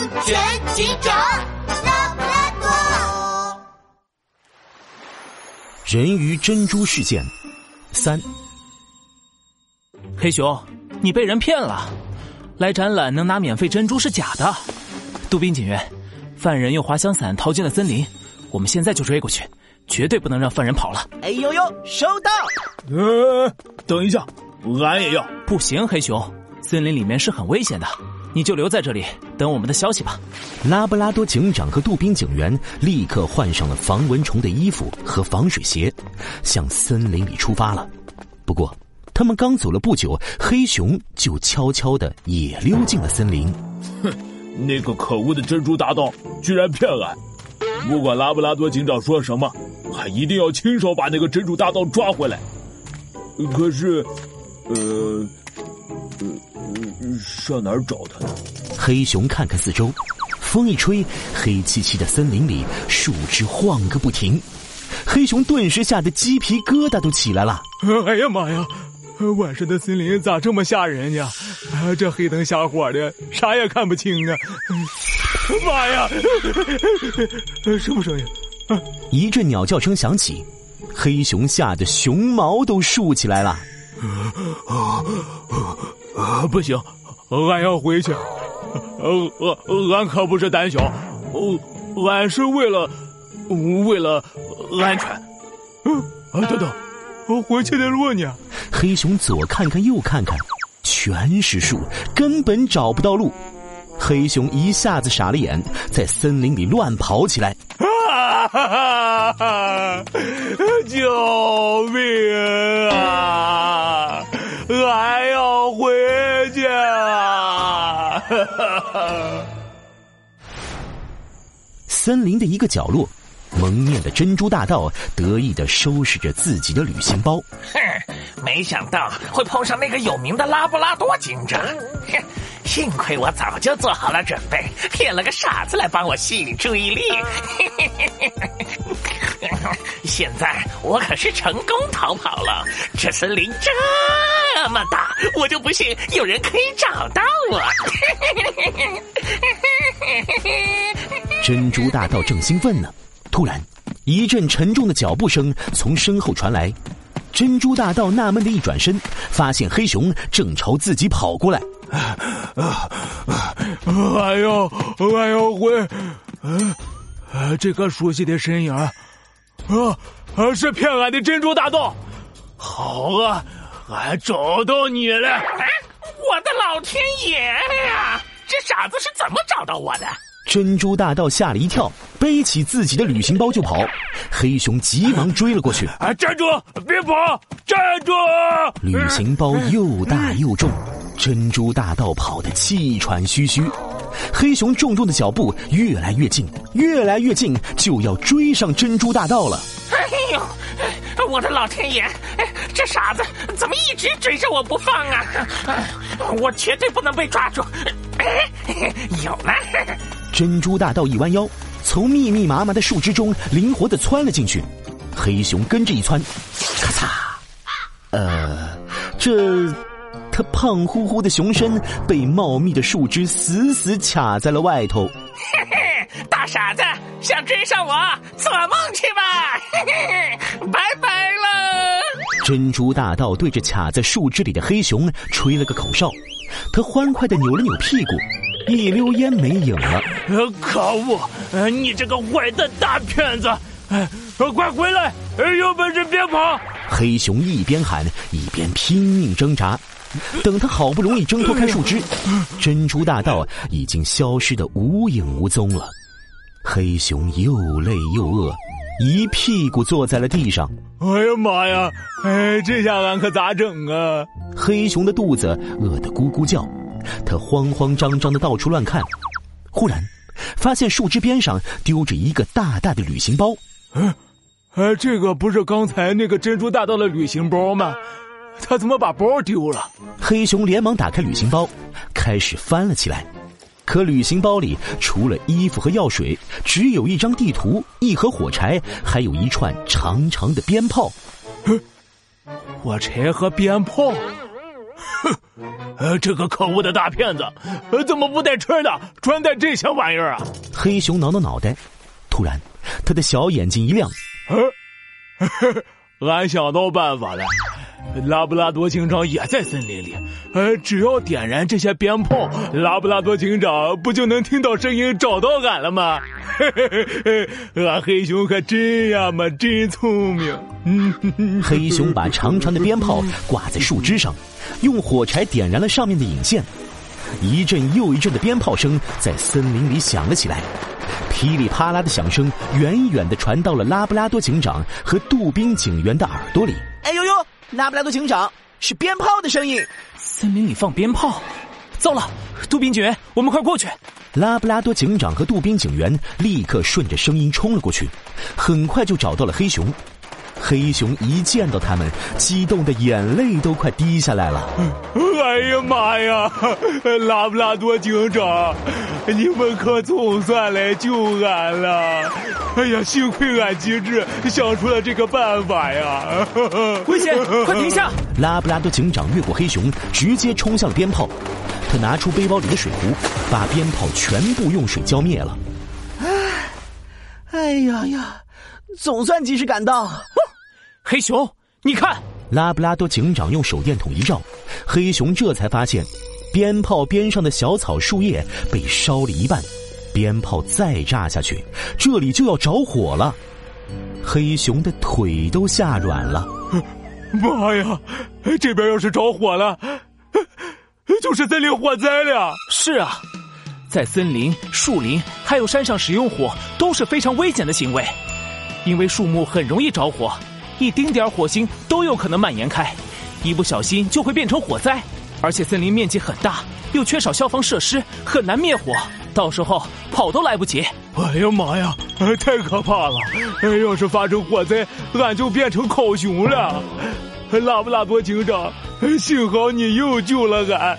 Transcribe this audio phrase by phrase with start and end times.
[0.00, 0.34] 安全
[0.74, 1.14] 警长
[1.84, 3.60] 拉布拉多。
[5.84, 7.22] 人鱼珍珠事件
[7.92, 8.18] 三。
[10.16, 10.58] 黑熊，
[11.02, 11.86] 你被人骗了，
[12.56, 14.54] 来展览能拿免费珍珠是假的。
[15.28, 15.78] 杜宾警员，
[16.34, 18.06] 犯人用滑翔伞逃进了森林，
[18.50, 19.46] 我们现在就追过去，
[19.86, 21.06] 绝对不能让犯人跑了。
[21.20, 22.30] 哎呦呦，收到。
[22.88, 23.54] 呃，
[23.86, 24.26] 等一下，
[24.82, 25.26] 俺也要。
[25.46, 27.86] 不行，黑熊，森林里面是很危险的，
[28.32, 29.04] 你就留在这里
[29.40, 30.20] 等我们的消息吧。
[30.68, 35.90] 拉布拉多警长和杜宾警员立刻换上了防蚊虫的衣服和防水鞋，
[36.42, 37.88] 向森林里出发了。
[38.44, 38.76] 不过，
[39.14, 43.50] 他们刚走了不久，黑熊就悄悄的也溜进了森林。
[44.02, 44.12] 哼，
[44.66, 46.12] 那个可恶的珍珠大盗
[46.42, 47.16] 居然骗俺！
[47.88, 49.50] 不管拉布拉多警长说什么，
[49.96, 52.38] 俺一定要亲手把那个珍珠大盗抓回来。
[53.54, 54.04] 可是，
[54.68, 55.26] 呃，
[56.20, 58.34] 呃，上哪儿找他呢？
[58.78, 59.92] 黑熊看看四周，
[60.40, 61.04] 风一吹，
[61.34, 64.40] 黑漆漆的森林里树枝晃个不停。
[65.06, 67.62] 黑熊顿时吓得鸡皮疙瘩都起来了。
[68.06, 68.66] 哎呀妈呀！
[69.36, 71.30] 晚上的森林咋这么吓人呀？
[71.98, 74.36] 这黑灯瞎火的，啥也看不清啊！
[75.66, 76.08] 妈呀！
[77.78, 78.24] 什么声音？
[79.10, 80.44] 一阵鸟叫声响起，
[80.94, 83.58] 黑熊吓得熊毛都竖起来了。
[84.68, 85.02] 啊
[86.16, 86.46] 啊！
[86.50, 86.80] 不行，
[87.30, 88.12] 俺要回去。
[89.02, 90.92] 俺俺可不是胆小，
[92.08, 92.88] 俺是为了
[93.86, 94.24] 为了
[94.82, 95.08] 安全。
[95.84, 96.70] 嗯啊，等等。
[97.42, 98.32] 回去的路呢？
[98.72, 100.36] 黑熊左看看右看看，
[100.82, 101.78] 全是树，
[102.14, 103.32] 根本找不到路。
[103.98, 107.54] 黑熊一下子傻了眼，在森林里乱跑起来。
[108.48, 110.04] 哈哈！
[110.88, 114.22] 救命啊！
[114.68, 115.90] 俺要回
[116.52, 118.22] 去啊！
[121.88, 123.08] 森林的一个角落。
[123.58, 127.42] 蒙面的珍珠大盗得意的收拾着自己的旅行包。
[127.72, 127.80] 哼，
[128.44, 131.60] 没想到会碰上那个有名的拉布拉多警长。
[131.60, 132.22] 哼，
[132.64, 137.02] 幸亏我早就做好了准备，骗了个傻子来帮我吸引注意力。
[140.04, 142.64] 现在我可是成功逃跑了。
[142.96, 143.70] 这森林这
[144.70, 147.60] 么大，我就不信有人可以找到我。
[151.42, 152.92] 珍珠大盗正兴奋呢。
[153.30, 153.60] 突然，
[154.04, 156.72] 一阵沉重的脚步声从身后传来。
[157.32, 159.00] 珍珠大盗纳闷的一转身，
[159.30, 161.60] 发现黑熊正朝自己跑过来。
[162.56, 162.88] 啊
[163.26, 163.54] 啊！
[163.86, 164.66] 俺要，
[165.16, 165.80] 俺要回。
[167.32, 168.92] 啊，这个熟悉的身影，啊
[170.36, 171.94] 啊，是骗俺的珍珠大盗。
[172.56, 173.44] 好啊，
[173.88, 175.28] 俺找到你了！
[175.28, 177.40] 我的老天爷
[177.86, 178.20] 呀！
[178.46, 180.06] 这傻子是怎么找到我的？
[180.46, 183.76] 珍珠大盗吓了一跳，背起自己的旅行包就跑。
[184.30, 185.86] 黑熊急忙追了过去。
[185.98, 186.12] 啊！
[186.14, 186.44] 站住！
[186.86, 187.40] 别跑！
[187.66, 188.12] 站住！
[188.82, 190.68] 旅行包又大又重，
[191.20, 193.62] 珍珠大盗跑得气喘吁吁。
[194.32, 199.60] 黑熊重重的脚步越来越近，越来越近，就要追上珍珠大盗了。
[199.92, 199.98] 哎
[200.32, 200.42] 呦！
[201.28, 202.04] 我的老天爷！
[202.72, 203.22] 这傻子
[203.54, 205.22] 怎么一直追着我不放啊？
[206.40, 207.62] 我绝对不能被抓住！
[209.22, 209.54] 有了！
[210.32, 211.46] 珍珠大盗一弯腰，
[211.84, 214.64] 从密密麻麻的树枝中灵活的窜了进去。
[215.14, 216.20] 黑熊跟着一窜，
[216.80, 217.06] 咔嚓！
[218.10, 218.70] 呃，
[219.18, 219.74] 这他
[220.44, 225.06] 胖乎乎的熊身被茂密的树枝死死卡在了外头。
[225.06, 226.82] 嘿嘿，大傻子，
[227.20, 227.94] 想追上我，
[228.36, 229.58] 做梦去吧！
[229.72, 232.00] 嘿嘿，拜拜了。
[232.44, 236.10] 珍珠大盗对着卡在树枝里的黑熊吹了个口哨，
[236.72, 238.12] 他欢快的扭了扭屁股。
[238.68, 240.00] 一溜烟没影了！
[240.60, 241.18] 可恶！
[241.70, 243.48] 你这个坏蛋大骗子！
[244.54, 245.12] 快回来！
[245.58, 246.60] 有本事别跑！
[246.88, 249.78] 黑熊一边喊一边拼命挣扎。
[250.42, 252.00] 等他好不容易挣脱开树枝，
[252.60, 255.88] 珍珠大盗已经消失的无影无踪了。
[256.64, 258.54] 黑熊又累又饿，
[259.02, 260.70] 一屁股坐在了地上。
[260.98, 261.90] 哎呀妈呀！
[262.24, 264.24] 哎，这下俺可咋整啊？
[264.54, 265.48] 黑熊的肚子
[265.80, 266.68] 饿得咕咕叫。
[267.24, 269.02] 他慌慌张张的到处乱看，
[269.70, 269.98] 忽然
[270.56, 273.54] 发现树枝边上丢着一个大大的旅行包。
[273.94, 274.12] 嗯，
[274.74, 277.94] 哎，这个不是刚才那个珍珠大盗的旅行包吗？
[278.66, 279.90] 他怎么把包丢了？
[280.20, 281.68] 黑熊连忙打开旅行包，
[282.14, 283.24] 开始翻了起来。
[283.84, 291.10] 可旅行包里除了衣服和药水，只有一张地图、一盒火柴，还有一串长长的鞭炮。
[292.80, 294.12] 火柴和鞭炮，
[295.22, 295.34] 哼！
[295.98, 297.44] 呃，这个可恶的大骗子，
[297.90, 300.42] 呃，怎么不带吃的，专带这些玩意儿啊？
[300.72, 301.74] 黑熊挠挠脑袋，
[302.30, 302.58] 突然，
[303.04, 304.08] 他的小眼睛一亮。
[306.20, 307.44] 呃， 俺想到办法了，
[308.24, 310.14] 拉布拉多警长也在森林里，
[310.52, 316.18] 呃，只要点燃这些鞭炮，拉布拉多警长不就能听到声音找到俺了吗？
[316.58, 320.58] 嘿嘿嘿俺黑熊可真呀嘛，真聪明。
[321.62, 324.34] 黑熊把长长的鞭炮挂在树枝上。
[324.82, 326.62] 用火柴点燃了上面的引线，
[327.40, 330.60] 一阵又一阵的鞭炮声在森林里响了起来，
[331.30, 336.74] 噼里啪啦的响声远远的传到了拉布拉多警长和杜宾警员的耳朵里。
[337.02, 337.32] 哎呦呦，
[337.72, 339.80] 拉布拉多警长，是鞭炮的声音！
[340.16, 341.40] 森林里放鞭炮，
[341.98, 342.28] 糟了！
[342.68, 343.86] 杜宾警员，我们快过去！
[344.34, 348.08] 拉布拉多警长和杜宾警员立刻顺着声音冲了过去，
[348.56, 349.86] 很快就找到了黑熊。
[350.60, 354.68] 黑熊一见到他们，激动的眼泪都快滴下来了。
[355.42, 356.52] 哎呀妈呀！
[357.26, 358.74] 拉布拉多警长，
[359.26, 362.30] 你们可总算来救俺了！
[362.76, 366.46] 哎呀，幸亏俺机智，想出了这个办法呀！
[367.06, 367.34] 危险，
[367.64, 368.10] 快停下！
[368.38, 371.28] 拉布拉多警长越过黑熊，直接冲向了鞭炮。
[371.90, 373.08] 他拿出背包里的水壶，
[373.50, 375.56] 把鞭炮全部用水浇灭了。
[377.50, 378.36] 哎呀呀！
[378.98, 380.10] 总算及时赶到。
[381.10, 381.50] 黑熊，
[381.82, 382.22] 你看！
[382.50, 384.40] 拉布拉多警长用手电筒一照，
[384.86, 386.04] 黑熊这才发现，
[386.52, 389.60] 鞭炮边上的小草树叶被烧了一半，
[390.14, 391.64] 鞭炮再炸下去，
[391.98, 393.34] 这里就要着火了。
[394.22, 396.46] 黑熊的腿都吓软了。
[397.42, 398.00] 妈呀！
[398.60, 399.76] 这边要是着火了，
[401.20, 402.54] 就是森林火灾了。
[402.70, 403.20] 是啊，
[403.88, 408.06] 在森林、树林还有山上使用火都是非常危险的行为，
[408.84, 410.32] 因为树木很容易着火。
[410.80, 412.92] 一丁点火星都有可能蔓延开，
[413.44, 415.00] 一不小心就会变成火灾。
[415.42, 418.94] 而且森林面积很大，又缺少消防设施，很难灭火，
[419.34, 420.80] 到时候跑都来不及。
[421.16, 421.94] 哎呀妈呀，
[422.40, 423.16] 太可怕了！
[423.62, 426.82] 哎要是发生火灾，俺就变成烤熊了。
[427.50, 428.72] 拉布拉多警长，
[429.18, 430.98] 幸好你又救了俺。